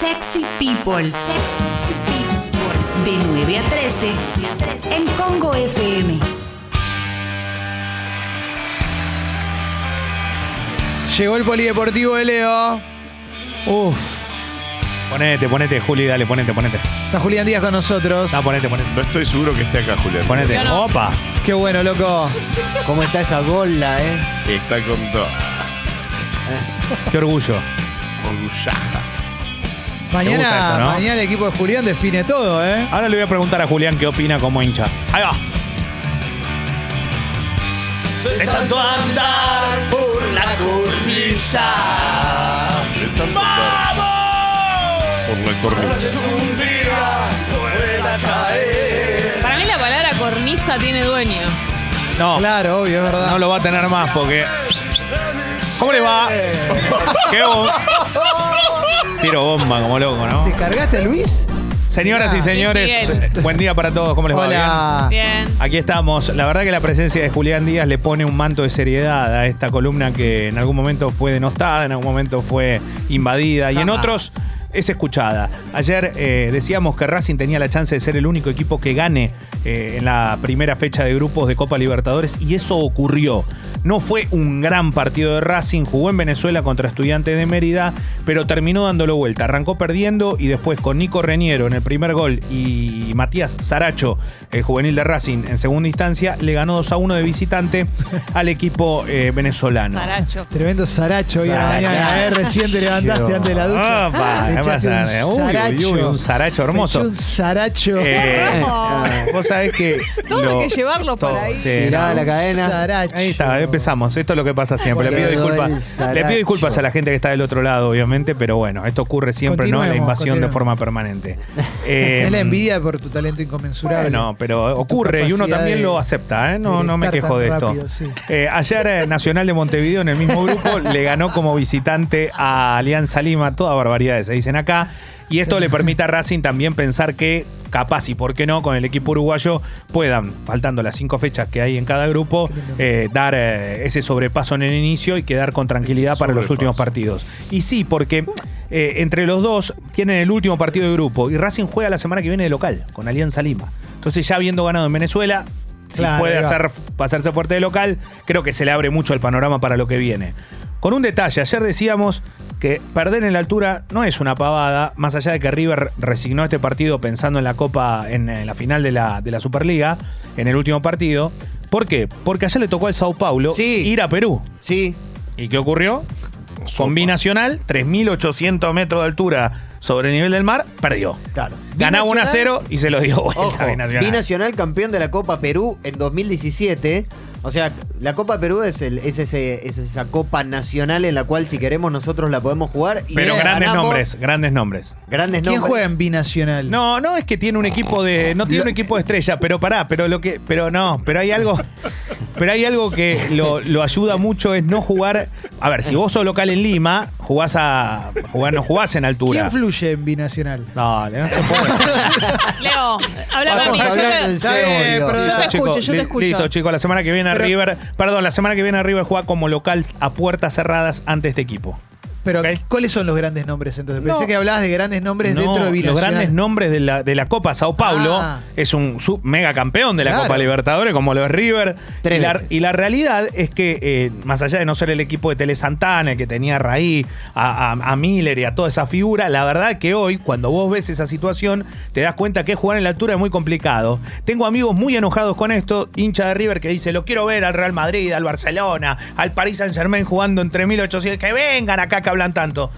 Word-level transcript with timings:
Sexy 0.00 0.44
People. 0.60 1.10
Sexy 1.10 1.94
People. 2.06 3.04
De 3.04 3.18
9 3.32 3.58
a 3.58 3.62
13 3.62 4.10
en 4.92 5.06
Congo 5.16 5.52
FM. 5.54 6.18
Llegó 11.16 11.36
el 11.36 11.42
polideportivo 11.42 12.14
de 12.14 12.24
Leo. 12.24 12.80
Uf. 13.66 13.98
Ponete, 15.10 15.48
ponete, 15.48 15.80
Juli, 15.80 16.06
dale, 16.06 16.26
ponete, 16.26 16.52
ponete. 16.54 16.76
Está 17.06 17.18
Julián 17.18 17.46
Díaz 17.46 17.60
con 17.60 17.72
nosotros. 17.72 18.32
No, 18.32 18.42
ponete, 18.42 18.68
ponete. 18.68 18.88
No 18.94 19.00
estoy 19.00 19.26
seguro 19.26 19.52
que 19.52 19.62
esté 19.62 19.78
acá, 19.78 19.96
Julián. 20.00 20.24
Ponete. 20.28 20.62
No. 20.62 20.84
Opa. 20.84 21.10
Qué 21.44 21.54
bueno, 21.54 21.82
loco. 21.82 22.30
¿Cómo 22.86 23.02
está 23.02 23.22
esa 23.22 23.40
bola, 23.40 23.96
eh? 24.00 24.18
Está 24.46 24.80
con 24.82 25.00
todo. 25.10 25.26
Qué 27.10 27.18
orgullo. 27.18 27.56
Orgullaja. 28.24 29.17
Mañana, 30.12 30.36
gusta 30.38 30.58
esto, 30.58 30.78
¿no? 30.78 30.86
mañana 30.92 31.14
el 31.14 31.20
equipo 31.20 31.50
de 31.50 31.56
Julián 31.56 31.84
define 31.84 32.24
todo, 32.24 32.64
¿eh? 32.64 32.86
Ahora 32.90 33.08
le 33.08 33.16
voy 33.16 33.24
a 33.24 33.26
preguntar 33.28 33.60
a 33.60 33.66
Julián 33.66 33.98
qué 33.98 34.06
opina 34.06 34.38
como 34.38 34.62
hincha. 34.62 34.84
Ahí 35.12 35.22
va. 35.22 35.32
De 38.38 38.46
tanto 38.46 38.78
andar 38.78 39.64
por 39.90 40.22
la 40.32 40.44
cornisa. 40.56 41.74
Tanto 43.16 43.40
Por 45.28 45.38
la 45.38 45.60
cornisa. 45.62 46.18
Un 46.40 46.56
día 46.58 47.30
caer. 48.24 49.38
Para 49.42 49.56
mí 49.58 49.64
la 49.66 49.78
palabra 49.78 50.10
cornisa 50.18 50.78
tiene 50.78 51.02
dueño. 51.02 51.42
No, 52.18 52.38
Claro, 52.38 52.80
obvio, 52.80 52.98
es 52.98 53.04
verdad. 53.04 53.30
no 53.30 53.38
lo 53.38 53.48
va 53.48 53.58
a 53.58 53.60
tener 53.62 53.86
más 53.88 54.10
porque. 54.10 54.44
¿Cómo 55.78 55.92
le 55.92 56.00
va? 56.00 56.28
¿Qué 57.30 57.42
bo- 57.44 57.68
Tiro 59.20 59.42
bomba 59.42 59.80
como 59.82 59.98
loco, 59.98 60.26
¿no? 60.26 60.44
¿Te 60.44 60.52
cargaste 60.52 60.98
a 60.98 61.00
Luis? 61.02 61.46
Señoras 61.88 62.34
y 62.34 62.40
señores, 62.40 63.10
Bien. 63.10 63.32
buen 63.42 63.56
día 63.56 63.74
para 63.74 63.90
todos. 63.90 64.14
¿Cómo 64.14 64.28
les 64.28 64.36
va? 64.36 64.46
¿Bien? 64.46 64.60
Hola. 64.60 65.06
Bien. 65.10 65.48
Aquí 65.58 65.76
estamos. 65.76 66.28
La 66.36 66.46
verdad 66.46 66.62
que 66.62 66.70
la 66.70 66.80
presencia 66.80 67.22
de 67.22 67.28
Julián 67.30 67.66
Díaz 67.66 67.88
le 67.88 67.98
pone 67.98 68.24
un 68.24 68.36
manto 68.36 68.62
de 68.62 68.70
seriedad 68.70 69.34
a 69.34 69.46
esta 69.46 69.70
columna 69.70 70.12
que 70.12 70.48
en 70.48 70.58
algún 70.58 70.76
momento 70.76 71.10
fue 71.10 71.32
denostada, 71.32 71.84
en 71.86 71.92
algún 71.92 72.06
momento 72.06 72.42
fue 72.42 72.80
invadida 73.08 73.72
y 73.72 73.76
en 73.78 73.88
Jamás. 73.88 73.98
otros 73.98 74.32
es 74.72 74.88
escuchada. 74.88 75.48
Ayer 75.72 76.12
eh, 76.16 76.50
decíamos 76.52 76.96
que 76.96 77.06
Racing 77.06 77.36
tenía 77.36 77.58
la 77.58 77.68
chance 77.68 77.94
de 77.94 78.00
ser 78.00 78.16
el 78.16 78.26
único 78.26 78.50
equipo 78.50 78.80
que 78.80 78.94
gane 78.94 79.30
eh, 79.64 79.96
en 79.98 80.04
la 80.04 80.38
primera 80.40 80.76
fecha 80.76 81.04
de 81.04 81.14
grupos 81.14 81.48
de 81.48 81.56
Copa 81.56 81.78
Libertadores 81.78 82.40
y 82.40 82.54
eso 82.54 82.76
ocurrió. 82.76 83.44
No 83.84 84.00
fue 84.00 84.26
un 84.32 84.60
gran 84.60 84.92
partido 84.92 85.36
de 85.36 85.40
Racing, 85.40 85.84
jugó 85.84 86.10
en 86.10 86.16
Venezuela 86.16 86.62
contra 86.62 86.88
Estudiantes 86.88 87.36
de 87.36 87.46
Mérida, 87.46 87.94
pero 88.26 88.46
terminó 88.46 88.86
dándolo 88.86 89.16
vuelta. 89.16 89.44
Arrancó 89.44 89.78
perdiendo 89.78 90.36
y 90.38 90.48
después 90.48 90.80
con 90.80 90.98
Nico 90.98 91.22
Reniero 91.22 91.66
en 91.66 91.72
el 91.72 91.82
primer 91.82 92.12
gol 92.12 92.40
y 92.50 93.12
Matías 93.14 93.56
Saracho, 93.60 94.18
el 94.50 94.62
juvenil 94.62 94.94
de 94.94 95.04
Racing, 95.04 95.44
en 95.48 95.58
segunda 95.58 95.88
instancia, 95.88 96.36
le 96.40 96.52
ganó 96.54 96.74
2 96.76 96.92
a 96.92 96.96
1 96.96 97.14
de 97.14 97.22
visitante 97.22 97.86
al 98.34 98.48
equipo 98.48 99.04
eh, 99.08 99.32
venezolano. 99.34 99.98
Saracho. 99.98 100.46
Tremendo 100.50 100.86
Zaracho 100.86 101.42
hoy 101.42 101.50
a 101.50 101.54
la 101.54 101.60
Zaracho. 101.60 101.86
mañana, 101.88 102.24
¿eh? 102.26 102.30
Recién 102.30 102.72
te 102.72 102.80
levantaste 102.80 103.34
antes 103.34 103.44
de 103.48 103.54
la 103.54 103.68
ducha. 103.68 104.08
Opa, 104.08 104.48
Le 104.48 104.54
¿qué 104.54 104.60
echaste 104.60 104.88
pasa? 104.88 105.26
un 105.26 105.42
Uy, 105.42 105.84
uy, 105.84 106.00
un 106.00 106.18
Zaracho 106.18 106.64
hermoso. 106.64 107.00
Eché 107.00 107.08
Un 107.08 107.16
Zaracho. 107.16 107.96
Eh, 108.00 108.64
vos 109.32 109.46
sabés 109.46 109.72
que. 109.72 110.00
Todo 110.28 110.60
hay 110.60 110.68
que 110.68 110.74
llevarlo 110.76 111.16
para 111.16 111.42
ahí. 111.42 111.54
sí, 111.62 111.84
Tiraba 111.86 112.08
no. 112.10 112.14
la 112.14 112.26
cadena. 112.26 112.68
Zaracho. 112.68 113.16
Ahí 113.16 113.30
está, 113.30 113.60
empezamos. 113.60 114.16
Esto 114.16 114.32
es 114.32 114.36
lo 114.36 114.44
que 114.44 114.54
pasa 114.54 114.78
siempre. 114.78 115.10
Le 115.10 115.16
pido, 115.16 115.30
disculpas, 115.30 115.98
le 116.14 116.24
pido 116.24 116.36
disculpas 116.36 116.78
a 116.78 116.82
la 116.82 116.90
gente 116.90 117.10
que 117.10 117.16
está 117.16 117.30
del 117.30 117.42
otro 117.42 117.62
lado, 117.62 117.90
obviamente, 117.90 118.34
pero 118.34 118.56
bueno, 118.56 118.86
esto 118.86 119.02
ocurre 119.02 119.32
siempre, 119.32 119.66
¿no? 119.66 119.78
La 119.78 119.88
Continuemos, 119.88 119.96
invasión 120.04 120.24
de 120.26 120.30
continuemos. 120.48 120.52
forma 120.52 120.76
permanente. 120.76 121.38
Eh, 121.90 122.24
es 122.26 122.32
la 122.32 122.40
envidia 122.40 122.80
por 122.82 122.98
tu 123.00 123.08
talento 123.08 123.40
inconmensurable. 123.40 124.10
Bueno, 124.10 124.36
pero 124.38 124.78
ocurre 124.78 125.26
y 125.28 125.32
uno 125.32 125.46
también 125.48 125.78
de- 125.78 125.82
lo 125.84 125.98
acepta, 125.98 126.54
¿eh? 126.54 126.58
No, 126.58 126.82
no 126.82 126.96
me 126.96 127.10
quejo 127.10 127.38
de 127.38 127.48
esto. 127.48 127.74
sí. 127.88 128.04
Eh, 128.28 128.48
ayer 128.50 128.86
eh, 128.86 129.06
Nacional 129.06 129.46
de 129.46 129.52
Montevideo 129.52 130.00
en 130.00 130.08
el 130.08 130.16
mismo 130.16 130.44
grupo 130.44 130.78
le 130.92 131.02
ganó 131.02 131.32
como 131.32 131.54
visitante 131.54 132.30
a 132.34 132.78
Alianza 132.78 133.20
Lima, 133.22 133.54
toda 133.56 133.74
barbaridades 133.74 134.26
se 134.28 134.32
dicen 134.34 134.56
acá. 134.56 134.88
Y 135.30 135.40
esto 135.40 135.60
le 135.60 135.68
permite 135.68 136.02
a 136.02 136.06
Racing 136.06 136.40
también 136.40 136.72
pensar 136.72 137.14
que 137.14 137.44
capaz 137.68 138.08
y 138.08 138.14
por 138.14 138.32
qué 138.32 138.46
no 138.46 138.62
con 138.62 138.76
el 138.76 138.86
equipo 138.86 139.10
uruguayo 139.10 139.60
puedan, 139.92 140.32
faltando 140.46 140.82
las 140.82 140.96
cinco 140.96 141.18
fechas 141.18 141.48
que 141.48 141.60
hay 141.60 141.76
en 141.76 141.84
cada 141.84 142.06
grupo, 142.06 142.48
eh, 142.78 143.10
dar 143.12 143.34
eh, 143.36 143.84
ese 143.84 144.00
sobrepaso 144.00 144.54
en 144.54 144.62
el 144.62 144.72
inicio 144.72 145.18
y 145.18 145.22
quedar 145.24 145.52
con 145.52 145.68
tranquilidad 145.68 146.14
Ese 146.14 146.20
para 146.20 146.32
los 146.32 146.48
últimos 146.48 146.76
partidos. 146.76 147.26
Y 147.50 147.60
sí, 147.60 147.84
porque 147.84 148.24
eh, 148.70 148.94
entre 148.96 149.26
los 149.26 149.42
dos 149.42 149.74
tienen 149.92 150.16
el 150.16 150.30
último 150.30 150.56
partido 150.56 150.86
de 150.88 150.94
grupo 150.94 151.28
y 151.30 151.36
Racing 151.36 151.66
juega 151.66 151.90
la 151.90 151.98
semana 151.98 152.22
que 152.22 152.28
viene 152.28 152.44
de 152.44 152.50
local 152.50 152.86
con 152.94 153.06
Alianza 153.06 153.42
Lima. 153.42 153.70
Entonces 153.98 154.26
ya 154.26 154.36
habiendo 154.36 154.64
ganado 154.64 154.86
en 154.86 154.92
Venezuela, 154.92 155.44
si 155.88 155.98
Claro, 155.98 156.20
puede 156.20 156.38
hacer, 156.38 156.70
pasarse 156.96 157.32
fuerte 157.32 157.54
de 157.54 157.60
local, 157.60 157.98
creo 158.26 158.42
que 158.42 158.52
se 158.52 158.64
le 158.64 158.70
abre 158.70 158.90
mucho 158.90 159.14
el 159.14 159.20
panorama 159.20 159.60
para 159.60 159.76
lo 159.76 159.86
que 159.86 159.96
viene. 159.98 160.32
Con 160.80 160.92
un 160.94 161.02
detalle, 161.02 161.40
ayer 161.40 161.62
decíamos 161.62 162.22
que 162.60 162.80
perder 162.94 163.24
en 163.24 163.32
la 163.32 163.38
altura 163.40 163.84
no 163.92 164.04
es 164.04 164.20
una 164.20 164.34
pavada, 164.34 164.92
más 164.96 165.14
allá 165.14 165.32
de 165.32 165.40
que 165.40 165.50
River 165.50 165.90
resignó 165.98 166.44
este 166.44 166.58
partido 166.58 167.00
pensando 167.00 167.38
en 167.38 167.44
la 167.44 167.54
Copa, 167.54 168.06
en, 168.08 168.28
en 168.28 168.46
la 168.46 168.54
final 168.54 168.82
de 168.82 168.92
la, 168.92 169.20
de 169.20 169.30
la 169.30 169.40
Superliga, 169.40 169.98
en 170.36 170.46
el 170.48 170.56
último 170.56 170.80
partido. 170.82 171.32
¿Por 171.70 171.86
qué? 171.86 172.08
Porque 172.24 172.46
ayer 172.46 172.60
le 172.60 172.68
tocó 172.68 172.86
al 172.86 172.94
Sao 172.94 173.14
Paulo 173.14 173.52
Sí. 173.52 173.82
ir 173.86 174.00
a 174.02 174.08
Perú. 174.08 174.40
Sí. 174.60 174.94
¿Y 175.36 175.48
qué 175.48 175.58
ocurrió? 175.58 176.02
Con 176.76 176.94
binacional, 176.94 177.60
3.800 177.66 178.72
metros 178.72 179.00
de 179.02 179.06
altura 179.06 179.67
sobre 179.80 180.08
el 180.08 180.14
nivel 180.16 180.32
del 180.32 180.44
mar, 180.44 180.66
perdió. 180.80 181.16
Claro. 181.34 181.56
Ganaba 181.76 182.04
1 182.04 182.20
a 182.20 182.24
Binacional- 182.24 182.28
0 182.32 182.62
y 182.70 182.78
se 182.78 182.90
lo 182.90 183.00
dio 183.00 183.22
vuelta 183.22 183.40
Ojo, 183.40 183.62
a 183.62 183.66
Binacional. 183.66 184.04
binacional 184.04 184.54
campeón 184.54 184.90
de 184.90 184.98
la 184.98 185.10
Copa 185.10 185.38
Perú 185.40 185.78
en 185.84 185.96
2017. 185.98 187.06
O 187.42 187.52
sea, 187.52 187.70
la 188.00 188.14
Copa 188.14 188.40
Perú 188.40 188.62
es, 188.62 188.82
el, 188.82 188.98
es, 188.98 189.20
ese, 189.20 189.64
es 189.68 189.78
esa 189.78 190.06
Copa 190.06 190.42
Nacional 190.42 191.04
en 191.04 191.14
la 191.14 191.22
cual 191.22 191.46
si 191.46 191.58
queremos 191.58 191.92
nosotros 191.92 192.30
la 192.32 192.40
podemos 192.40 192.68
jugar. 192.68 193.04
Y 193.06 193.14
Pero 193.14 193.36
grandes 193.36 193.68
ganamos. 193.68 193.84
nombres, 193.84 194.18
grandes 194.20 194.52
nombres. 194.52 194.96
Grandes 195.06 195.42
¿Quién 195.42 195.54
nombres. 195.54 195.70
juega 195.70 195.84
en 195.86 195.96
binacional? 195.98 196.68
No, 196.68 197.00
no 197.00 197.16
es 197.16 197.22
que 197.24 197.38
tiene 197.38 197.56
un 197.58 197.64
equipo 197.66 198.02
de. 198.02 198.34
No 198.34 198.48
tiene 198.48 198.62
un 198.64 198.68
equipo 198.68 198.96
de 198.96 199.02
estrella, 199.02 199.38
pero 199.38 199.60
pará, 199.60 199.86
pero 199.86 200.08
lo 200.08 200.20
que. 200.20 200.40
Pero 200.48 200.72
no, 200.72 201.00
pero 201.04 201.20
hay 201.20 201.30
algo. 201.30 201.60
Pero 202.36 202.52
hay 202.52 202.64
algo 202.64 202.90
que 202.90 203.20
lo, 203.32 203.60
lo 203.60 203.82
ayuda 203.84 204.16
mucho 204.16 204.52
es 204.54 204.64
no 204.64 204.80
jugar. 204.82 205.28
A 205.60 205.70
ver, 205.70 205.84
si 205.84 205.94
vos 205.94 206.12
sos 206.12 206.24
local 206.24 206.50
en 206.50 206.62
Lima, 206.62 207.08
jugás 207.28 207.56
a. 207.56 208.10
Jugar, 208.32 208.54
no 208.54 208.62
jugás 208.62 208.96
en 208.96 209.04
altura. 209.04 209.40
¿Quién 209.40 209.50
fluye 209.50 209.90
en 209.92 210.04
binacional? 210.04 210.64
Dale, 210.74 211.18
no 211.20 211.28
se 211.28 211.36
puede. 211.42 211.62
Leo, 212.60 212.98
habla 213.32 213.54
Vamos 213.54 213.76
conmigo. 213.78 213.94
Yo 213.94 213.94
te, 213.94 214.34
yo 214.98 215.06
te 215.06 215.18
Listo, 215.18 215.42
escucho, 215.42 215.48
chicos, 215.50 215.86
yo 215.86 215.92
te 215.92 216.00
escucho. 216.00 216.20
Listo, 216.26 216.48
chicos, 216.48 216.72
la 216.72 216.78
semana 216.78 217.02
que 217.02 217.12
viene 217.12 217.30
Pero- 217.32 217.44
River. 217.44 217.76
Perdón, 217.98 218.24
la 218.24 218.30
semana 218.30 218.54
que 218.54 218.62
viene 218.62 218.82
River 218.82 219.04
juega 219.04 219.26
como 219.26 219.46
local 219.48 219.84
a 220.00 220.10
puertas 220.10 220.54
cerradas 220.54 221.02
ante 221.04 221.28
este 221.28 221.42
equipo. 221.42 221.78
Pero. 222.32 222.42
¿cuáles 222.68 222.92
son 222.92 223.06
los 223.06 223.16
grandes 223.16 223.46
nombres 223.46 223.78
entonces? 223.78 224.04
Pensé 224.04 224.20
No. 224.22 224.26
que 224.26 224.34
hablabas 224.36 224.60
de 224.62 224.68
grandes 224.70 225.02
nombres 225.02 225.34
No, 225.34 225.40
dentro 225.40 225.54
de 225.56 225.70
los 225.70 225.72
binacional. 225.72 226.10
grandes 226.12 226.30
nombres 226.32 226.70
de 226.70 226.80
la, 226.80 227.02
de 227.02 227.14
la 227.14 227.26
Copa 227.26 227.54
Sao 227.54 227.76
Paulo 227.76 228.18
Ah. 228.20 228.40
es 228.56 228.74
un 228.74 229.00
sub- 229.00 229.20
mega 229.22 229.54
campeón 229.54 229.96
de 229.96 230.04
la 230.04 230.10
Claro. 230.10 230.24
Copa 230.24 230.38
Libertadores, 230.38 230.92
como 230.92 231.14
lo 231.14 231.24
es 231.24 231.30
River. 231.30 231.76
Tres 232.02 232.18
y, 232.18 232.22
la, 232.22 232.32
veces. 232.34 232.46
y 232.50 232.60
la 232.60 232.72
realidad 232.72 233.28
es 233.34 233.50
que, 233.50 233.78
eh, 233.80 234.10
más 234.24 234.42
allá 234.42 234.58
de 234.58 234.64
no 234.64 234.74
ser 234.74 234.90
el 234.90 235.00
equipo 235.00 235.30
de 235.30 235.36
Tele 235.36 235.54
Santana, 235.56 236.12
el 236.12 236.18
que 236.18 236.26
tenía 236.26 236.56
a 236.56 236.58
Raí, 236.58 237.06
a, 237.34 237.72
a- 237.72 237.92
a 237.92 237.96
Miller 237.96 238.38
y 238.38 238.44
a 238.44 238.54
toda 238.54 238.68
esa 238.68 238.86
figura, 238.86 239.28
la 239.28 239.44
verdad 239.44 239.78
que 239.78 239.94
hoy, 239.94 240.18
cuando 240.18 240.50
vos 240.50 240.70
ves 240.70 240.90
esa 240.90 241.06
situación, 241.06 241.64
te 241.92 242.00
das 242.02 242.14
cuenta 242.14 242.44
que 242.44 242.54
jugar 242.54 242.78
en 242.78 242.84
la 242.84 242.90
altura 242.90 243.14
es 243.14 243.18
muy 243.18 243.30
complicado. 243.30 243.98
Tengo 244.24 244.46
amigos 244.46 244.74
muy 244.74 244.96
enojados 244.96 245.36
con 245.36 245.50
esto, 245.52 245.88
hincha 245.96 246.26
de 246.28 246.34
River, 246.34 246.60
que 246.60 246.68
dice: 246.68 246.92
Lo 246.92 247.04
quiero 247.04 247.24
ver 247.26 247.44
al 247.44 247.54
Real 247.54 247.72
Madrid, 247.72 248.12
al 248.12 248.24
Barcelona, 248.24 248.96
al 249.16 249.32
Paris 249.32 249.58
Saint 249.58 249.74
Germain 249.74 250.04
jugando 250.04 250.42
entre 250.42 250.66
1800. 250.66 251.18
Que 251.18 251.32
vengan 251.32 251.80
acá 251.80 252.00
que 252.00 252.08
tanto. 252.34 252.70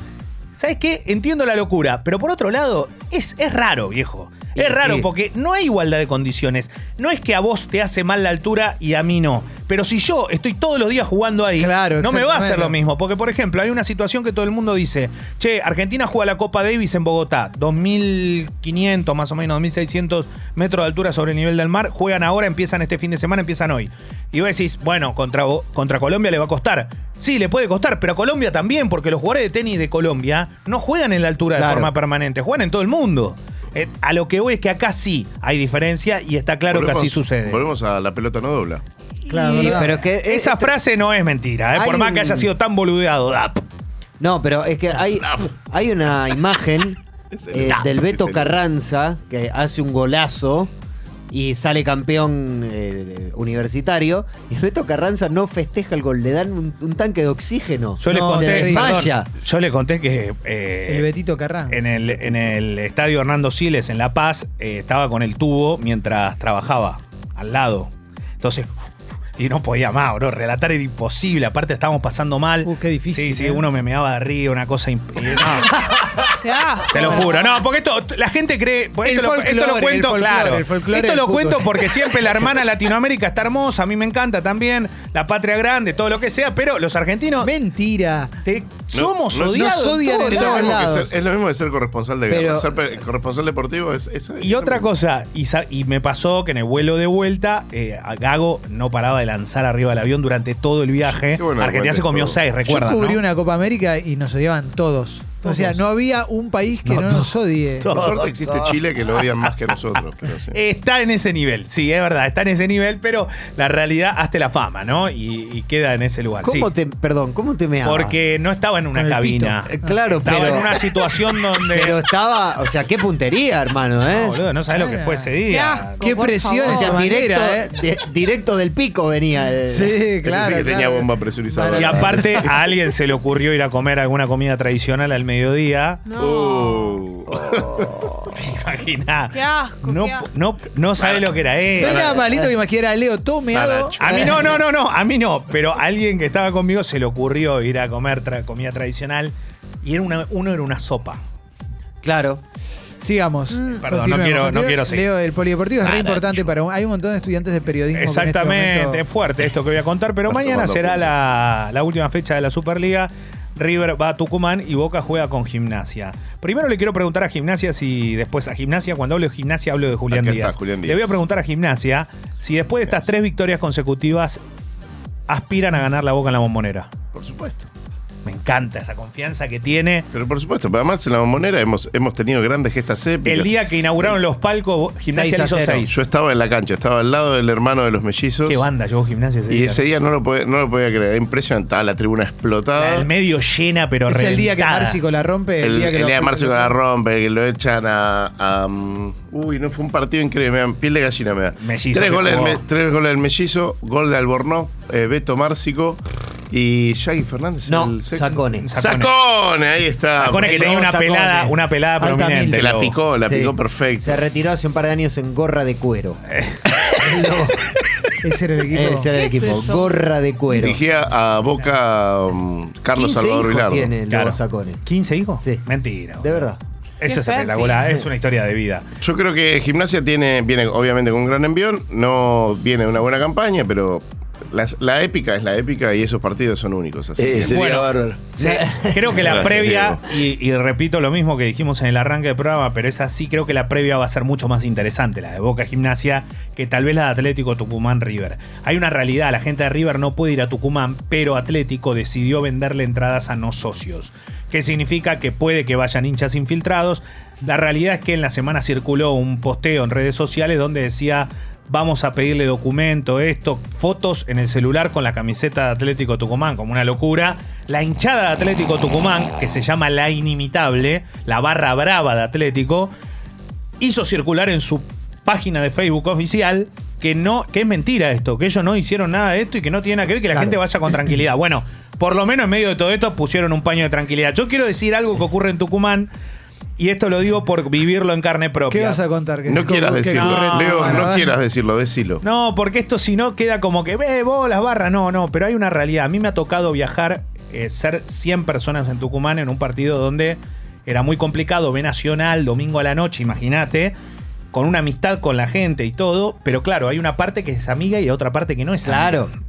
¿Sabes 0.57 0.77
qué? 0.77 1.03
Entiendo 1.07 1.47
la 1.47 1.57
locura, 1.57 2.05
pero 2.05 2.19
por 2.19 2.31
otro 2.31 2.51
lado, 2.51 2.89
es, 3.11 3.35
es 3.39 3.53
raro, 3.53 3.89
viejo. 3.89 4.31
Es 4.55 4.67
Sí, 4.67 4.73
raro 4.73 5.01
porque 5.01 5.31
no 5.35 5.53
hay 5.53 5.65
igualdad 5.65 5.99
de 5.99 6.07
condiciones. 6.07 6.71
No 6.99 7.11
es 7.11 7.21
que 7.21 7.35
a 7.35 7.41
vos 7.41 7.69
te 7.69 7.83
hace 7.83 8.05
mal 8.05 8.23
la 8.23 8.31
altura 8.31 8.77
y 8.81 8.95
a 8.95 9.03
mí 9.03 9.21
no. 9.21 9.43
Pero 9.71 9.85
si 9.85 10.01
yo 10.01 10.29
estoy 10.31 10.55
todos 10.55 10.81
los 10.81 10.89
días 10.89 11.07
jugando 11.07 11.47
ahí, 11.47 11.63
Claro, 11.63 12.03
no 12.03 12.11
me 12.11 12.25
va 12.25 12.35
a 12.35 12.39
hacer 12.39 12.59
lo 12.59 12.69
mismo. 12.69 12.99
Porque, 12.99 13.17
por 13.17 13.29
ejemplo, 13.29 13.63
hay 13.63 13.71
una 13.71 13.85
situación 13.85 14.25
que 14.25 14.33
todo 14.33 14.45
el 14.45 14.51
mundo 14.51 14.75
dice, 14.75 15.09
che, 15.39 15.63
Argentina 15.63 16.09
juega 16.09 16.33
la 16.33 16.37
Copa 16.37 16.65
Davis 16.65 16.93
en 16.97 17.05
Bogotá, 17.05 17.53
2.500 17.53 19.15
más 19.15 19.31
o 19.31 19.37
menos, 19.37 19.61
2.600 19.61 20.25
metros 20.57 20.83
de 20.85 20.87
altura 20.89 21.13
sobre 21.13 21.33
el 21.33 21.37
nivel 21.37 21.57
del 21.57 21.69
mar. 21.69 21.91
Juegan 21.91 22.25
ahora, 22.25 22.49
empiezan 22.49 22.83
este 22.83 22.99
fin 22.99 23.13
de 23.13 23.17
semana, 23.17 23.41
empiezan 23.41 23.71
hoy. 23.71 23.91
Y 24.33 24.41
vos 24.41 24.49
decís, 24.49 24.79
bueno, 24.83 25.15
contra, 25.15 25.45
contra 25.73 26.01
Colombia 26.01 26.33
le 26.33 26.39
va 26.39 26.47
a 26.47 26.49
costar. 26.49 26.89
Sí, 27.19 27.39
le 27.39 27.49
puede 27.49 27.69
costar, 27.69 28.01
pero 28.01 28.15
a 28.15 28.17
Colombia 28.17 28.51
también, 28.51 28.89
porque 28.89 29.11
los 29.11 29.21
jugadores 29.21 29.45
de 29.45 29.51
tenis 29.51 29.79
de 29.79 29.89
Colombia 29.89 30.49
no 30.67 30.81
juegan 30.81 31.13
en 31.13 31.23
la 31.23 31.29
altura 31.29 31.59
de 31.59 31.65
forma 31.65 31.93
permanente, 31.93 32.41
juegan 32.41 32.63
en 32.63 32.71
todo 32.71 32.83
el 32.83 32.89
mundo. 32.89 33.37
Eh, 33.75 33.89
a 34.01 34.13
lo 34.13 34.27
que 34.29 34.41
voy 34.41 34.55
es 34.55 34.61
que 34.61 34.71
acá 34.71 34.93
sí 34.93 35.27
hay 35.41 35.57
diferencia 35.59 36.21
y 36.23 36.37
está 36.37 36.59
claro 36.59 36.85
que 36.85 36.91
así 36.91 37.09
sucede. 37.09 37.51
Volvemos 37.51 37.83
a 37.83 38.01
la 38.01 38.15
pelota 38.15 38.41
no 38.41 38.51
dobla. 38.51 38.83
Claro. 39.29 39.61
Pero 39.79 39.95
es 39.95 40.01
que 40.01 40.17
Esa 40.35 40.55
este- 40.55 40.65
frase 40.65 40.97
no 40.97 41.13
es 41.13 41.25
mentira, 41.25 41.77
¿eh? 41.77 41.81
por 41.85 41.97
más 41.99 42.13
que 42.13 42.21
haya 42.21 42.37
sido 42.37 42.57
tan 42.57 42.75
boludeado. 42.75 43.31
Dap. 43.31 43.59
No, 44.19 44.43
pero 44.43 44.65
es 44.65 44.79
que 44.79 44.91
hay, 44.91 45.21
hay 45.73 45.93
una 45.93 46.29
imagen 46.29 46.97
eh, 47.49 47.71
del 47.85 48.01
Beto 48.01 48.27
Carranza, 48.29 49.19
que 49.31 49.51
hace 49.53 49.83
un 49.83 49.93
golazo 49.93 50.69
y 51.31 51.55
sale 51.55 51.85
campeón 51.85 52.69
eh, 52.71 53.31
universitario. 53.35 54.27
Y 54.51 54.57
el 54.57 54.61
Beto 54.61 54.85
Carranza 54.87 55.29
no 55.29 55.47
festeja 55.47 55.95
el 55.95 56.03
gol, 56.03 56.23
le 56.23 56.33
dan 56.33 56.53
un, 56.53 56.75
un 56.81 56.93
tanque 56.95 57.23
de 57.23 57.29
oxígeno. 57.29 57.97
Yo 57.99 58.13
le 58.13 58.19
No, 58.21 58.31
conté, 58.33 58.75
perdón, 58.75 59.25
yo 59.45 59.61
le 59.61 59.71
conté 59.71 60.01
que 60.01 60.35
eh, 60.45 60.93
El 60.97 61.03
Betito 61.03 61.37
Carranza. 61.37 61.75
en 61.77 61.87
el, 61.87 62.11
en 62.11 62.37
el 62.37 62.79
estadio 62.79 63.21
Hernando 63.21 63.51
Siles 63.51 63.89
en 63.91 63.99
La 63.99 64.13
Paz 64.15 64.47
eh, 64.59 64.79
estaba 64.79 65.09
con 65.09 65.23
el 65.23 65.37
tubo 65.37 65.79
mientras 65.79 66.39
trabajaba 66.39 66.99
al 67.37 67.53
lado. 67.53 67.89
Entonces, 68.35 68.67
y 69.39 69.49
no 69.49 69.63
podía 69.63 69.91
más, 69.93 70.15
bro. 70.17 70.31
Relatar 70.31 70.73
era 70.73 70.83
imposible. 70.83 71.47
Aparte, 71.47 71.73
estábamos 71.73 72.03
pasando 72.03 72.39
mal. 72.39 72.65
Uh, 72.67 72.77
qué 72.79 72.89
difícil, 72.89 73.27
Sí, 73.29 73.35
sí, 73.35 73.47
¿eh? 73.47 73.51
uno 73.51 73.71
me 73.71 73.83
meaba 73.83 74.11
de 74.11 74.17
arriba, 74.17 74.53
una 74.53 74.67
cosa. 74.67 74.91
imp- 74.91 74.99
y- 75.17 75.21
no. 75.23 75.37
te 76.93 77.01
lo 77.01 77.11
juro. 77.13 77.43
No, 77.43 77.63
porque 77.63 77.79
esto, 77.79 77.99
la 78.17 78.29
gente 78.29 78.59
cree. 78.59 78.91
pues 78.91 79.13
esto, 79.13 79.23
lo, 79.23 79.35
esto 79.35 79.55
lo 79.55 79.61
folclore, 79.63 79.81
cuento, 79.83 80.17
el 80.17 80.23
folclore, 80.23 80.41
claro. 80.43 80.57
el 80.59 80.65
folclore 80.65 80.99
esto 80.99 81.09
del 81.09 81.17
lo 81.17 81.23
fútbol. 81.27 81.43
cuento 81.43 81.59
porque 81.65 81.89
siempre 81.89 82.23
la 82.23 82.31
hermana 82.31 82.65
Latinoamérica 82.65 83.29
está 83.29 83.43
hermosa. 83.43 83.83
A 83.83 83.87
mí 83.87 83.97
me 83.97 84.05
encanta 84.05 84.43
también. 84.43 84.89
La 85.13 85.27
patria 85.27 85.57
grande, 85.57 85.93
todo 85.93 86.09
lo 86.09 86.21
que 86.21 86.31
sea. 86.31 86.55
Pero 86.55 86.79
los 86.79 86.97
argentinos. 86.97 87.45
Mentira. 87.47 88.29
te- 88.45 88.65
somos 88.87 89.39
no- 89.39 89.51
odiados. 89.51 89.85
nos 89.85 89.95
odian 89.97 90.19
todos 90.19 90.27
en 90.29 90.33
Es 90.33 90.41
lo 90.41 90.47
todos 90.47 90.57
mismo 90.63 90.69
que 90.79 90.85
lados. 90.85 91.09
ser- 91.09 91.19
es 91.19 91.25
lo 91.25 91.31
mismo 91.33 91.47
que 91.49 91.55
ser 91.55 91.71
corresponsal 91.71 92.21
de 92.21 92.29
Pero- 92.29 92.41
guerra. 92.43 92.59
Ser 92.59 92.75
pe- 92.75 92.97
corresponsal 92.97 93.45
deportivo 93.45 93.93
es, 93.93 94.09
es- 94.13 94.33
Y 94.41 94.53
es 94.53 94.59
otra 94.59 94.77
mismo. 94.77 94.89
cosa, 94.89 95.25
y, 95.35 95.45
sa- 95.47 95.65
y 95.71 95.85
me 95.85 96.01
pasó 96.01 96.45
que 96.45 96.51
en 96.51 96.57
el 96.59 96.65
vuelo 96.65 96.97
de 96.97 97.07
vuelta, 97.07 97.65
eh, 97.73 97.99
a 98.03 98.15
Gago 98.17 98.61
no 98.69 98.91
paraba 98.91 99.21
de 99.21 99.27
lanzar 99.27 99.65
arriba 99.65 99.91
del 99.91 99.99
avión 100.01 100.23
durante 100.23 100.55
todo 100.57 100.83
el 100.83 100.91
viaje. 100.91 101.37
Qué 101.37 101.43
bueno, 101.43 101.63
Argentina 101.63 101.93
se 101.93 102.01
comió 102.03 102.25
todo. 102.25 102.35
seis, 102.35 102.51
Yo 102.51 102.57
recuerda. 102.57 102.91
cubrí 102.91 103.15
¿no? 103.15 103.21
una 103.21 103.35
Copa 103.37 103.55
América 103.55 103.99
y 103.99 104.17
nos 104.17 104.35
odiaban 104.35 104.71
todos. 104.71 105.23
O 105.43 105.55
sea, 105.55 105.73
no 105.75 105.87
había 105.87 106.25
un 106.27 106.51
país 106.51 106.83
que 106.83 106.95
No, 106.95 107.01
no, 107.03 107.11
nos 107.11 107.35
odie. 107.37 107.81
Por 107.83 108.01
suerte 108.05 108.29
existe 108.29 108.59
Chile 108.71 108.93
que 108.95 109.05
lo 109.05 109.17
odian 109.19 109.39
más 109.39 109.55
que 109.57 109.67
nosotros. 109.67 110.15
pero 110.21 110.39
sí. 110.39 110.51
Está 110.55 111.01
en 111.01 111.11
ese 111.11 111.33
nivel, 111.33 111.67
sí, 111.69 111.93
es 111.93 112.01
verdad, 112.01 112.27
está 112.27 112.43
en 112.43 112.49
ese 112.49 112.69
nivel, 112.69 112.99
pero 113.01 113.27
la 113.57 113.69
realidad 113.69 114.15
hazte 114.17 114.39
la 114.39 114.51
fama, 114.51 114.85
¿no? 114.85 115.09
Y, 115.11 115.49
y 115.53 115.63
queda 115.63 115.95
en 115.95 116.03
ese 116.03 116.23
lugar. 116.23 116.45
¿Cómo 116.45 116.69
sí. 116.69 116.75
te, 116.75 116.87
perdón, 116.87 117.33
cómo 117.33 117.57
te 117.57 117.69
meaba? 117.69 117.91
Porque 117.91 118.37
no 118.41 118.51
estaba 118.51 118.79
en 118.79 118.87
una 118.87 119.01
el 119.01 119.09
cabina. 119.09 119.65
pito. 119.69 119.75
Eh, 119.75 119.81
Claro, 119.87 120.19
Estaba 120.19 120.41
pero, 120.41 120.55
en 120.55 120.61
una 120.61 120.77
situación 120.77 121.41
donde. 121.43 121.77
pero 121.81 121.99
estaba, 121.99 122.61
o 122.61 122.67
sea, 122.67 122.85
qué 122.85 122.99
puntería, 122.99 123.63
hermano, 123.63 124.07
¿eh? 124.09 124.21
No, 124.23 124.27
boludo, 124.29 124.53
no 124.53 124.63
sabes 124.63 124.83
lo 124.83 124.91
que 124.91 124.99
fue 124.99 125.15
ese 125.17 125.31
Qué 125.33 125.37
día. 125.49 125.73
asco, 125.73 125.99
Qué 126.07 126.15
por 126.17 126.27
presión 126.27 126.71
esa 126.71 126.97
directo, 127.01 127.41
manera, 127.41 127.65
¿eh? 127.65 127.69
de- 127.83 127.99
directo 128.13 128.57
del 128.57 128.71
pico 128.71 129.09
venía. 129.09 129.51
eh. 129.53 129.67
Sí, 129.69 129.85
Ese 129.85 130.23
claro. 130.23 130.49
sí 130.59 130.63
que 130.63 130.71
tenía 130.71 130.89
bomba 130.89 131.17
presurizada. 131.17 131.81
Y 131.81 131.85
aparte, 131.85 132.37
a 132.37 132.63
alguien 132.63 132.93
se 132.93 133.07
le 133.07 133.13
ocurrió 133.15 133.55
ir 133.55 133.63
a 133.63 133.71
comer 133.71 133.99
alguna 133.99 134.27
comida 134.27 134.57
tradicional 134.57 135.13
al 135.13 135.25
mediodía. 135.31 135.99
No. 136.05 136.21
Uh. 136.23 137.25
Imagina. 138.63 139.31
Qué 139.33 139.43
asco, 139.43 139.87
No, 139.93 140.05
qué 140.07 140.13
asco. 140.13 140.29
no, 140.35 140.57
no 140.77 140.95
sabe 140.95 141.21
lo 141.21 141.33
que 141.33 141.41
era 141.41 141.59
él. 141.59 141.79
¿Sabes 141.81 141.95
nada 141.97 142.15
más 142.15 142.31
lindo 142.31 142.47
que 142.47 142.53
imaginar 142.55 142.87
a 142.87 142.97
Leo 142.97 143.19
todo 143.19 143.41
meado? 143.43 143.91
A 143.99 144.13
mí 144.13 144.23
no, 144.27 144.43
no, 144.43 144.59
no, 144.59 144.73
no, 144.73 144.89
a 144.89 145.05
mí 145.05 145.19
no. 145.19 145.45
Pero 145.51 145.73
a 145.79 145.83
alguien 145.85 146.19
que 146.19 146.27
estaba 146.27 146.51
conmigo 146.53 146.83
se 146.83 146.99
le 146.99 147.05
ocurrió 147.05 147.63
ir 147.63 147.79
a 147.79 147.89
comer 147.89 148.23
tra- 148.23 148.45
comida 148.45 148.73
tradicional 148.73 149.33
y 149.85 149.95
era 149.95 150.03
una, 150.03 150.27
uno 150.31 150.53
era 150.53 150.63
una 150.63 150.79
sopa. 150.81 151.17
Claro. 152.03 152.39
Sigamos. 152.99 153.53
Mm. 153.53 153.77
Perdón, 153.77 154.11
no 154.11 154.17
quiero- 154.19 154.53
no 154.53 154.63
quiero 154.63 154.85
seguir. 154.85 155.07
Leo, 155.07 155.19
el 155.19 155.33
polideportivo 155.33 155.83
es 155.83 155.91
re 155.91 155.99
importante 155.99 156.45
para 156.45 156.63
un- 156.63 156.73
hay 156.73 156.85
un 156.85 156.91
montón 156.91 157.13
de 157.13 157.17
estudiantes 157.17 157.53
de 157.53 157.61
periodismo. 157.61 158.03
este 158.03 158.21
Exactamente, 158.21 159.01
es 159.01 159.09
fuerte 159.09 159.47
esto 159.47 159.63
que 159.65 159.71
voy 159.71 159.79
a 159.79 159.83
contar, 159.83 160.15
pero 160.15 160.33
mañana 160.33 160.67
será 160.67 160.97
la 161.73 161.83
última 161.83 162.09
fecha 162.11 162.35
de 162.35 162.41
la 162.43 162.51
Superliga. 162.51 163.09
River 163.57 164.01
va 164.01 164.11
a 164.11 164.17
Tucumán 164.17 164.63
y 164.67 164.75
Boca 164.75 165.03
juega 165.03 165.29
con 165.29 165.45
Gimnasia. 165.45 166.13
Primero 166.41 166.69
le 166.69 166.77
quiero 166.77 166.93
preguntar 166.93 167.25
a 167.25 167.29
Gimnasia 167.29 167.73
si 167.73 168.17
después 168.17 168.49
a 168.49 168.55
Gimnasia, 168.55 168.97
cuando 168.97 169.15
hablo 169.15 169.29
de 169.29 169.35
Gimnasia 169.35 169.73
hablo 169.73 169.89
de 169.89 169.97
Julián 169.97 170.25
Díaz. 170.25 170.37
está, 170.37 170.53
Julián 170.53 170.81
Le 170.81 170.95
voy 170.95 171.03
a 171.03 171.09
preguntar 171.09 171.39
a 171.39 171.43
Gimnasia 171.43 172.09
si 172.39 172.57
después 172.57 172.81
de 172.81 172.85
estas 172.85 173.07
tres 173.07 173.23
victorias 173.23 173.61
consecutivas 173.61 174.41
aspiran 175.27 175.75
a 175.75 175.81
ganar 175.81 176.05
la 176.05 176.13
Boca 176.13 176.31
en 176.31 176.35
la 176.35 176.39
bombonera. 176.39 176.89
Por 177.13 177.25
supuesto. 177.25 177.67
Me 178.25 178.33
encanta 178.33 178.79
esa 178.81 178.95
confianza 178.95 179.49
que 179.49 179.61
tiene. 179.61 180.05
Pero 180.13 180.27
por 180.27 180.41
supuesto, 180.41 180.69
pero 180.71 180.83
además 180.83 181.07
en 181.07 181.13
la 181.15 181.21
bombonera 181.21 181.61
hemos, 181.61 181.89
hemos 181.93 182.13
tenido 182.13 182.43
grandes 182.43 182.73
gestas 182.75 183.07
épicas. 183.07 183.39
El 183.39 183.45
día 183.45 183.67
que 183.69 183.79
inauguraron 183.79 184.21
los 184.23 184.37
palcos, 184.37 184.93
Gimnasia 184.99 185.47
Seis 185.47 185.63
hizo. 185.63 185.73
6. 185.73 185.91
Yo 185.91 186.03
estaba 186.03 186.33
en 186.33 186.39
la 186.39 186.49
cancha, 186.51 186.75
estaba 186.75 187.01
al 187.01 187.11
lado 187.11 187.35
del 187.35 187.49
hermano 187.49 187.85
de 187.85 187.91
los 187.91 188.03
mellizos. 188.03 188.49
Qué 188.49 188.57
banda 188.57 188.87
llevó 188.87 189.05
Gimnasia 189.05 189.41
ese 189.41 189.53
Y 189.55 189.59
día. 189.59 189.67
ese 189.67 189.83
día 189.85 190.01
no 190.01 190.11
lo, 190.11 190.23
podía, 190.23 190.45
no 190.45 190.59
lo 190.61 190.71
podía 190.71 190.89
creer. 190.89 191.03
Era 191.05 191.17
impresionante. 191.17 191.67
Estaba 191.67 191.83
la 191.83 191.95
tribuna 191.95 192.25
explotada. 192.25 192.93
Del 192.93 193.07
medio 193.07 193.41
llena, 193.41 193.89
pero 193.89 194.09
Es 194.11 194.23
el 194.23 194.37
día 194.37 194.57
que. 194.57 194.65
Márcico 194.65 195.11
la 195.11 195.23
rompe. 195.23 195.61
El, 195.61 195.65
El, 195.73 195.77
día 195.79 195.91
que 195.91 195.97
el 196.01 196.07
día 196.07 196.21
que 196.21 196.47
la 196.47 196.69
rompe, 196.69 197.21
que 197.23 197.31
lo 197.31 197.45
echan 197.47 197.85
a. 197.87 198.27
a, 198.39 198.67
um, 198.67 199.13
uy, 199.33 199.59
no 199.59 199.71
fue 199.71 199.85
un 199.85 199.91
partido 199.91 200.23
increíble. 200.23 200.53
Me 200.53 200.59
dan 200.59 200.75
piel 200.75 200.95
de 200.95 201.01
gallina, 201.01 201.35
me 201.35 201.43
da. 201.43 201.55
Mellizo 201.63 201.99
tres, 202.01 202.13
goles 202.13 202.41
me- 202.43 202.57
tres 202.67 202.93
goles 202.93 203.11
del 203.11 203.19
mellizo, 203.19 203.77
gol 203.83 204.11
de 204.11 204.17
Albornoz, 204.17 204.69
eh, 204.93 205.07
Beto 205.09 205.37
Márcico 205.37 205.97
y 206.53 206.93
Shaggy 206.95 207.23
Fernández. 207.25 207.71
No, 207.71 207.85
el 207.85 208.03
sexto. 208.03 208.27
Sacone. 208.29 208.69
Sacone. 208.69 209.05
Sacone, 209.05 209.67
ahí 209.69 209.85
está. 209.85 210.27
Sacone 210.27 210.51
que 210.51 210.59
tenía 210.59 210.79
una 210.79 210.91
Sacone. 210.91 211.09
pelada, 211.11 211.47
una 211.47 211.69
pelada 211.69 212.01
prominente. 212.01 212.63
La 212.63 212.79
picó, 212.81 213.17
la 213.19 213.29
Sí. 213.29 213.37
picó 213.37 213.55
perfecto. 213.57 214.05
Se 214.05 214.17
retiró 214.17 214.51
hace 214.53 214.67
un 214.67 214.73
par 214.73 214.87
de 214.87 214.91
años 214.93 215.17
en 215.19 215.35
gorra 215.35 215.65
de 215.65 215.77
cuero. 215.77 216.17
Ese 218.25 218.45
era 218.47 218.55
el 218.55 218.61
equipo. 218.61 218.81
Ese 218.99 219.09
era 219.09 219.23
el 219.25 219.31
¿Qué 219.31 219.37
es 219.39 219.43
equipo, 219.43 219.63
gorra 219.73 220.21
de 220.21 220.35
cuero. 220.35 220.67
Dirigía 220.67 221.01
a 221.11 221.41
Boca 221.41 222.21
um, 222.27 222.71
Carlos 222.83 223.09
15 223.13 223.21
Salvador 223.21 223.49
Vilardo. 223.49 223.73
tiene 223.73 223.99
el 224.01 224.09
Claro. 224.09 224.33
Sacone. 224.33 224.73
¿15 224.85 225.17
hijos? 225.19 225.41
Sí. 225.43 225.59
Mentira. 225.67 226.19
De 226.23 226.31
verdad. 226.31 226.59
Eso 227.01 227.15
Qué 227.15 227.21
es 227.21 227.29
espectacular, 227.29 227.91
es 227.91 228.05
una 228.05 228.15
historia 228.15 228.45
de 228.45 228.53
vida. 228.53 228.83
Yo 229.01 229.17
creo 229.17 229.33
que 229.33 229.59
Gimnasia 229.63 230.05
tiene, 230.05 230.43
viene 230.43 230.67
obviamente 230.67 231.11
con 231.11 231.21
un 231.21 231.27
gran 231.29 231.43
envión, 231.47 231.83
no 231.89 232.59
viene 232.63 232.87
una 232.87 233.01
buena 233.01 233.19
campaña, 233.19 233.65
pero 233.65 234.03
las- 234.53 234.77
la 234.81 235.03
épica 235.03 235.35
es 235.37 235.43
la 235.43 235.57
épica 235.57 235.95
y 235.95 236.03
esos 236.03 236.21
partidos 236.21 236.61
son 236.61 236.73
únicos. 236.75 237.11
Así 237.11 237.23
Eh, 237.23 237.45
Bueno. 237.57 237.81
bárbaro. 237.81 238.15
Sí, 238.35 238.49
creo 238.95 239.15
que 239.15 239.23
la 239.23 239.35
Gracias, 239.35 239.47
previa, 239.47 239.99
y, 240.15 240.39
y 240.45 240.53
repito 240.57 241.01
lo 241.01 241.11
mismo 241.11 241.37
que 241.37 241.45
dijimos 241.45 241.81
en 241.83 241.89
el 241.89 241.97
arranque 241.97 242.29
del 242.29 242.37
programa, 242.37 242.73
pero 242.73 242.89
es 242.89 243.01
así, 243.01 243.29
creo 243.29 243.47
que 243.47 243.55
la 243.55 243.69
previa 243.69 243.99
va 243.99 244.05
a 244.05 244.09
ser 244.09 244.25
mucho 244.25 244.49
más 244.49 244.65
interesante, 244.65 245.21
la 245.21 245.33
de 245.33 245.41
Boca 245.41 245.65
Gimnasia, 245.67 246.25
que 246.57 246.67
tal 246.67 246.85
vez 246.85 246.95
la 246.95 247.07
de 247.07 247.11
Atlético 247.11 247.57
Tucumán 247.57 248.01
River. 248.01 248.39
Hay 248.65 248.77
una 248.77 248.91
realidad, 248.91 249.31
la 249.33 249.41
gente 249.41 249.63
de 249.65 249.69
River 249.71 249.99
no 249.99 250.15
puede 250.15 250.33
ir 250.33 250.43
a 250.43 250.49
Tucumán, 250.49 250.97
pero 251.09 251.37
Atlético 251.37 251.95
decidió 251.95 252.41
venderle 252.43 252.85
entradas 252.85 253.31
a 253.31 253.37
no 253.37 253.53
socios. 253.53 254.13
¿Qué 254.51 254.63
significa? 254.63 255.19
Que 255.21 255.31
puede 255.31 255.65
que 255.65 255.77
vayan 255.77 256.05
hinchas 256.05 256.35
infiltrados. 256.35 257.03
La 257.47 257.57
realidad 257.57 257.95
es 257.95 258.01
que 258.01 258.15
en 258.15 258.21
la 258.21 258.31
semana 258.31 258.63
circuló 258.63 259.13
un 259.13 259.41
posteo 259.41 259.85
en 259.85 259.91
redes 259.91 260.17
sociales 260.17 260.59
donde 260.59 260.83
decía 260.83 261.29
vamos 261.71 262.03
a 262.05 262.13
pedirle 262.13 262.47
documento, 262.47 263.21
esto, 263.21 263.59
fotos 263.79 264.25
en 264.29 264.39
el 264.39 264.49
celular 264.49 264.91
con 264.91 265.05
la 265.05 265.13
camiseta 265.13 265.67
de 265.67 265.71
Atlético 265.73 266.19
Tucumán, 266.19 266.57
como 266.57 266.73
una 266.73 266.85
locura. 266.85 267.37
La 267.69 267.83
hinchada 267.83 268.23
de 268.23 268.29
Atlético 268.35 268.79
Tucumán, 268.79 269.31
que 269.39 269.47
se 269.49 269.63
llama 269.63 269.89
La 269.89 270.11
Inimitable, 270.11 271.05
la 271.27 271.41
barra 271.41 271.73
brava 271.75 272.17
de 272.17 272.23
Atlético, 272.23 272.91
hizo 273.79 274.05
circular 274.05 274.49
en 274.49 274.61
su 274.61 274.81
página 275.25 275.63
de 275.63 275.71
Facebook 275.71 276.09
oficial 276.09 276.67
que 276.99 277.15
no, 277.15 277.45
que 277.51 277.61
es 277.61 277.67
mentira 277.67 278.11
esto, 278.11 278.37
que 278.37 278.47
ellos 278.47 278.63
no 278.65 278.77
hicieron 278.77 279.13
nada 279.13 279.31
de 279.33 279.43
esto 279.43 279.57
y 279.59 279.63
que 279.63 279.71
no 279.71 279.81
tiene 279.81 279.97
nada 279.97 280.07
que 280.09 280.15
ver, 280.15 280.23
que 280.23 280.29
la 280.29 280.35
Claro. 280.35 280.45
gente 280.47 280.57
vaya 280.57 280.81
con 280.81 280.93
tranquilidad. 280.93 281.37
Bueno, 281.37 281.63
por 281.99 282.15
lo 282.17 282.27
menos 282.27 282.45
en 282.45 282.51
medio 282.51 282.69
de 282.69 282.77
todo 282.77 282.91
esto 282.91 283.15
pusieron 283.15 283.53
un 283.53 283.63
paño 283.63 283.85
de 283.85 283.91
tranquilidad. 283.91 284.35
Yo 284.35 284.49
quiero 284.49 284.67
decir 284.67 284.95
algo 284.95 285.17
que 285.17 285.23
ocurre 285.23 285.51
en 285.51 285.57
Tucumán, 285.59 286.11
y 286.81 286.89
esto 286.89 287.11
lo 287.11 287.19
digo 287.21 287.45
por 287.45 287.69
vivirlo 287.69 288.15
en 288.15 288.23
carne 288.23 288.49
propia. 288.49 288.81
¿Qué 288.81 288.87
vas 288.87 288.99
a 289.01 289.07
contar? 289.07 289.43
Que 289.43 289.51
no 289.51 289.67
quieras 289.67 289.91
que 289.93 289.99
decirlo. 289.99 290.53
en 290.53 290.59
Leo, 290.59 290.93
no 290.95 291.13
quieras 291.15 291.39
decirlo, 291.39 291.77
decilo. 291.77 292.21
No, 292.23 292.55
porque 292.57 292.79
esto 292.79 292.99
si 292.99 293.17
no 293.17 293.37
queda 293.37 293.61
como 293.61 293.85
que, 293.85 293.97
ve, 293.99 294.23
vos 294.23 294.49
las 294.49 294.63
barras. 294.63 294.91
No, 294.91 295.13
no, 295.13 295.29
pero 295.29 295.45
hay 295.45 295.55
una 295.55 295.69
realidad. 295.69 296.07
A 296.07 296.09
mí 296.09 296.19
me 296.21 296.29
ha 296.29 296.33
tocado 296.33 296.73
viajar, 296.73 297.23
eh, 297.53 297.69
ser 297.69 298.03
100 298.07 298.45
personas 298.45 298.89
en 298.89 298.99
Tucumán 298.99 299.39
en 299.39 299.51
un 299.51 299.59
partido 299.59 299.99
donde 299.99 300.39
era 300.87 301.03
muy 301.03 301.19
complicado, 301.19 301.71
ve 301.71 301.83
Nacional, 301.83 302.47
domingo 302.47 302.79
a 302.79 302.83
la 302.83 302.95
noche, 302.95 303.23
imagínate, 303.23 303.95
con 304.51 304.67
una 304.67 304.79
amistad 304.79 305.21
con 305.21 305.37
la 305.37 305.49
gente 305.49 305.85
y 305.85 305.93
todo, 305.93 306.39
pero 306.45 306.63
claro, 306.63 306.89
hay 306.89 306.99
una 306.99 307.19
parte 307.19 307.45
que 307.45 307.53
es 307.53 307.69
amiga 307.69 308.01
y 308.01 308.09
otra 308.09 308.33
parte 308.33 308.57
que 308.57 308.65
no 308.65 308.73
es 308.73 308.85
Claro. 308.85 309.25
amiga. 309.25 309.41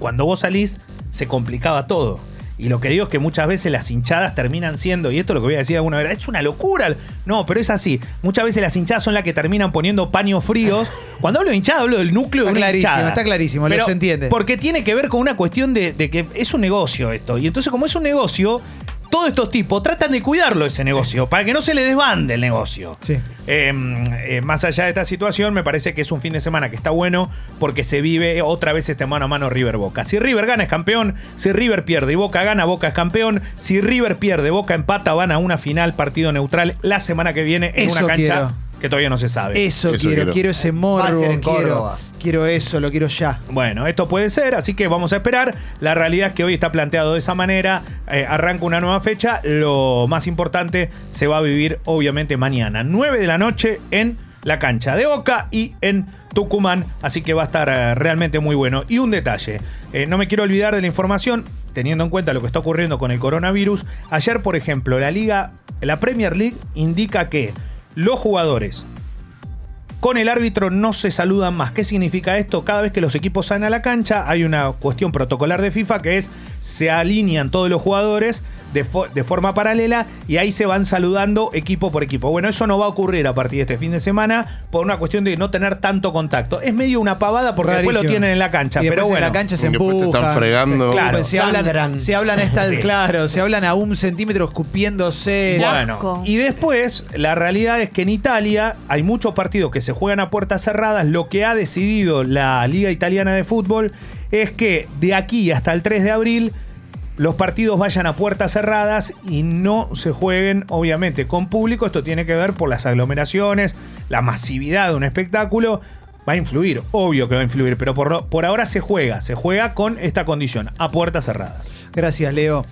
Cuando 0.00 0.24
vos 0.24 0.40
salís, 0.40 0.78
se 1.10 1.28
complicaba 1.28 1.86
todo. 1.86 2.18
Y 2.58 2.68
lo 2.68 2.80
que 2.80 2.88
digo 2.88 3.04
es 3.04 3.08
que 3.08 3.20
muchas 3.20 3.46
veces 3.46 3.70
las 3.70 3.88
hinchadas 3.90 4.34
terminan 4.34 4.76
siendo, 4.78 5.12
y 5.12 5.18
esto 5.18 5.32
es 5.32 5.34
lo 5.36 5.40
que 5.40 5.46
voy 5.46 5.54
a 5.54 5.58
decir 5.58 5.76
alguna 5.76 5.98
vez, 5.98 6.18
es 6.18 6.28
una 6.28 6.42
locura. 6.42 6.94
No, 7.24 7.46
pero 7.46 7.60
es 7.60 7.70
así. 7.70 8.00
Muchas 8.22 8.44
veces 8.44 8.62
las 8.62 8.74
hinchadas 8.74 9.04
son 9.04 9.14
las 9.14 9.22
que 9.22 9.32
terminan 9.32 9.70
poniendo 9.70 10.10
paños 10.10 10.44
fríos. 10.44 10.88
Cuando 11.20 11.38
hablo 11.40 11.50
de 11.50 11.56
hinchada, 11.56 11.82
hablo 11.82 11.98
del 11.98 12.12
núcleo 12.12 12.44
Está 12.44 12.52
de 12.54 12.58
una 12.58 12.66
clarísimo, 12.66 12.92
hinchada. 12.92 13.08
está 13.08 13.24
clarísimo, 13.24 13.68
Pero 13.68 13.84
se 13.86 13.92
entiende. 13.92 14.26
Porque 14.28 14.56
tiene 14.56 14.82
que 14.82 14.94
ver 14.94 15.08
con 15.08 15.20
una 15.20 15.36
cuestión 15.36 15.72
de, 15.72 15.92
de 15.92 16.10
que 16.10 16.26
es 16.34 16.52
un 16.52 16.60
negocio 16.60 17.12
esto. 17.12 17.38
Y 17.38 17.46
entonces, 17.46 17.70
como 17.70 17.86
es 17.86 17.94
un 17.94 18.02
negocio, 18.02 18.60
todos 19.10 19.28
estos 19.28 19.50
tipos 19.50 19.82
tratan 19.82 20.10
de 20.12 20.22
cuidarlo 20.22 20.66
ese 20.66 20.84
negocio, 20.84 21.26
para 21.28 21.44
que 21.44 21.52
no 21.52 21.62
se 21.62 21.74
le 21.74 21.82
desbande 21.84 22.34
el 22.34 22.40
negocio. 22.40 22.98
Sí. 23.00 23.18
Eh, 23.46 23.72
eh, 24.26 24.40
más 24.42 24.64
allá 24.64 24.84
de 24.84 24.90
esta 24.90 25.04
situación, 25.04 25.54
me 25.54 25.62
parece 25.62 25.94
que 25.94 26.02
es 26.02 26.12
un 26.12 26.20
fin 26.20 26.32
de 26.34 26.40
semana 26.40 26.68
que 26.70 26.76
está 26.76 26.90
bueno 26.90 27.30
porque 27.58 27.84
se 27.84 28.00
vive 28.02 28.42
otra 28.42 28.72
vez 28.72 28.88
este 28.88 29.06
mano 29.06 29.24
a 29.24 29.28
mano 29.28 29.48
River 29.50 29.76
Boca. 29.78 30.04
Si 30.04 30.18
River 30.18 30.46
gana 30.46 30.64
es 30.64 30.68
campeón, 30.68 31.14
si 31.36 31.52
River 31.52 31.84
pierde 31.84 32.12
y 32.12 32.16
Boca 32.16 32.42
gana, 32.44 32.64
Boca 32.66 32.88
es 32.88 32.94
campeón. 32.94 33.42
Si 33.56 33.80
River 33.80 34.16
pierde, 34.18 34.50
Boca 34.50 34.74
empata, 34.74 35.14
van 35.14 35.32
a 35.32 35.38
una 35.38 35.58
final 35.58 35.94
partido 35.94 36.32
neutral 36.32 36.74
la 36.82 37.00
semana 37.00 37.32
que 37.32 37.42
viene 37.44 37.72
en 37.74 37.88
Eso 37.88 37.98
una 38.04 38.14
cancha 38.14 38.34
quiero. 38.34 38.52
que 38.80 38.88
todavía 38.88 39.08
no 39.10 39.18
se 39.18 39.28
sabe. 39.28 39.64
Eso, 39.64 39.88
Eso 39.94 39.98
quiero, 39.98 40.14
quiero. 40.16 40.32
quiero 40.32 40.50
ese 40.50 40.70
Va 40.70 40.76
a 40.76 40.80
morbo, 40.80 41.20
ser 41.20 41.30
en 41.30 41.40
quiero, 41.40 41.58
Córdoba. 41.58 41.98
Quiero 42.18 42.46
eso, 42.46 42.80
lo 42.80 42.90
quiero 42.90 43.08
ya. 43.08 43.40
Bueno, 43.50 43.86
esto 43.86 44.08
puede 44.08 44.30
ser, 44.30 44.54
así 44.54 44.74
que 44.74 44.88
vamos 44.88 45.12
a 45.12 45.16
esperar. 45.16 45.54
La 45.80 45.94
realidad 45.94 46.28
es 46.28 46.34
que 46.34 46.44
hoy 46.44 46.54
está 46.54 46.72
planteado 46.72 47.14
de 47.14 47.20
esa 47.20 47.34
manera. 47.34 47.82
Eh, 48.10 48.26
arranca 48.28 48.64
una 48.64 48.80
nueva 48.80 49.00
fecha. 49.00 49.40
Lo 49.44 50.06
más 50.08 50.26
importante 50.26 50.90
se 51.10 51.26
va 51.26 51.38
a 51.38 51.40
vivir 51.40 51.78
obviamente 51.84 52.36
mañana, 52.36 52.84
9 52.84 53.18
de 53.18 53.26
la 53.26 53.38
noche 53.38 53.80
en 53.90 54.18
la 54.42 54.58
cancha 54.58 54.96
de 54.96 55.06
Boca 55.06 55.48
y 55.50 55.74
en 55.80 56.06
Tucumán. 56.34 56.86
Así 57.02 57.22
que 57.22 57.34
va 57.34 57.42
a 57.42 57.46
estar 57.46 57.68
eh, 57.68 57.94
realmente 57.94 58.40
muy 58.40 58.54
bueno. 58.54 58.84
Y 58.88 58.98
un 58.98 59.10
detalle, 59.10 59.60
eh, 59.92 60.06
no 60.06 60.18
me 60.18 60.26
quiero 60.26 60.44
olvidar 60.44 60.74
de 60.74 60.80
la 60.80 60.86
información. 60.86 61.44
Teniendo 61.72 62.02
en 62.02 62.10
cuenta 62.10 62.32
lo 62.32 62.40
que 62.40 62.46
está 62.46 62.58
ocurriendo 62.58 62.98
con 62.98 63.12
el 63.12 63.20
coronavirus, 63.20 63.84
ayer, 64.10 64.42
por 64.42 64.56
ejemplo, 64.56 64.98
la 64.98 65.10
liga, 65.10 65.52
la 65.80 66.00
Premier 66.00 66.36
League 66.36 66.56
indica 66.74 67.28
que 67.28 67.52
los 67.94 68.16
jugadores 68.16 68.84
con 70.00 70.16
el 70.16 70.28
árbitro 70.28 70.70
no 70.70 70.92
se 70.92 71.10
saludan 71.10 71.56
más. 71.56 71.72
¿Qué 71.72 71.84
significa 71.84 72.38
esto? 72.38 72.64
Cada 72.64 72.82
vez 72.82 72.92
que 72.92 73.00
los 73.00 73.14
equipos 73.14 73.46
salen 73.46 73.64
a 73.64 73.70
la 73.70 73.82
cancha 73.82 74.28
hay 74.28 74.44
una 74.44 74.70
cuestión 74.72 75.12
protocolar 75.12 75.60
de 75.60 75.70
FIFA 75.70 76.02
que 76.02 76.18
es 76.18 76.30
se 76.60 76.90
alinean 76.90 77.50
todos 77.50 77.68
los 77.68 77.82
jugadores 77.82 78.42
de, 78.72 78.84
fo- 78.84 79.10
de 79.12 79.24
forma 79.24 79.54
paralela 79.54 80.06
y 80.28 80.36
ahí 80.36 80.52
se 80.52 80.66
van 80.66 80.84
saludando 80.84 81.50
equipo 81.52 81.90
por 81.90 82.02
equipo. 82.02 82.30
Bueno, 82.30 82.48
eso 82.48 82.66
no 82.66 82.78
va 82.78 82.86
a 82.86 82.88
ocurrir 82.88 83.26
a 83.26 83.34
partir 83.34 83.58
de 83.58 83.62
este 83.62 83.78
fin 83.78 83.92
de 83.92 84.00
semana 84.00 84.62
por 84.70 84.84
una 84.84 84.96
cuestión 84.98 85.24
de 85.24 85.36
no 85.36 85.50
tener 85.50 85.76
tanto 85.76 86.12
contacto. 86.12 86.60
Es 86.60 86.74
medio 86.74 87.00
una 87.00 87.18
pavada 87.18 87.54
porque 87.54 87.72
después 87.72 87.96
lo 87.96 88.02
tienen 88.02 88.30
en 88.32 88.38
la 88.38 88.50
cancha, 88.50 88.82
Y 88.84 88.88
pero 88.88 89.02
bueno. 89.04 89.18
en 89.18 89.22
la 89.22 89.32
cancha 89.32 89.56
se 89.56 89.68
te 89.70 89.76
están 89.76 89.90
empujan. 89.90 90.36
fregando. 90.36 90.88
se- 90.88 90.92
Claro. 90.92 91.24
se 91.24 91.40
hablan, 91.40 92.00
se 92.00 92.14
hablan 92.14 92.38
esta, 92.40 92.68
Sí. 92.68 92.76
claro, 92.78 93.28
se 93.28 93.40
hablan 93.40 93.64
a 93.64 93.74
un 93.74 93.96
centímetro 93.96 94.44
escupiéndose. 94.46 95.56
Bueno, 95.58 96.22
y 96.24 96.36
después 96.36 97.04
la 97.14 97.34
realidad 97.34 97.80
es 97.80 97.90
que 97.90 98.02
en 98.02 98.08
Italia 98.08 98.76
hay 98.88 99.02
muchos 99.02 99.34
partidos 99.34 99.70
que 99.70 99.80
se 99.80 99.92
juegan 99.92 100.20
a 100.20 100.30
puertas 100.30 100.62
cerradas. 100.62 101.06
Lo 101.06 101.28
que 101.28 101.44
ha 101.44 101.54
decidido 101.54 102.24
la 102.24 102.66
Liga 102.68 102.90
Italiana 102.90 103.32
de 103.34 103.44
Fútbol 103.44 103.92
es 104.30 104.50
que 104.50 104.88
de 105.00 105.14
aquí 105.14 105.50
hasta 105.50 105.72
el 105.72 105.82
3 105.82 106.04
de 106.04 106.10
abril 106.10 106.52
los 107.18 107.34
partidos 107.34 107.78
vayan 107.78 108.06
a 108.06 108.14
puertas 108.14 108.52
cerradas 108.52 109.12
y 109.28 109.42
no 109.42 109.94
se 109.94 110.12
jueguen 110.12 110.64
obviamente 110.68 111.26
con 111.26 111.48
público. 111.48 111.84
Esto 111.84 112.04
tiene 112.04 112.24
que 112.24 112.36
ver 112.36 112.52
por 112.52 112.68
las 112.68 112.86
aglomeraciones, 112.86 113.76
la 114.08 114.22
masividad 114.22 114.88
de 114.88 114.94
un 114.94 115.04
espectáculo. 115.04 115.80
Va 116.26 116.34
a 116.34 116.36
influir, 116.36 116.82
obvio 116.92 117.28
que 117.28 117.34
va 117.34 117.40
a 117.40 117.44
influir, 117.44 117.76
pero 117.76 117.94
por, 117.94 118.26
por 118.26 118.44
ahora 118.44 118.66
se 118.66 118.80
juega, 118.80 119.20
se 119.20 119.34
juega 119.34 119.74
con 119.74 119.98
esta 119.98 120.24
condición, 120.24 120.70
a 120.78 120.90
puertas 120.90 121.24
cerradas. 121.24 121.88
Gracias, 121.92 122.32
Leo. 122.34 122.64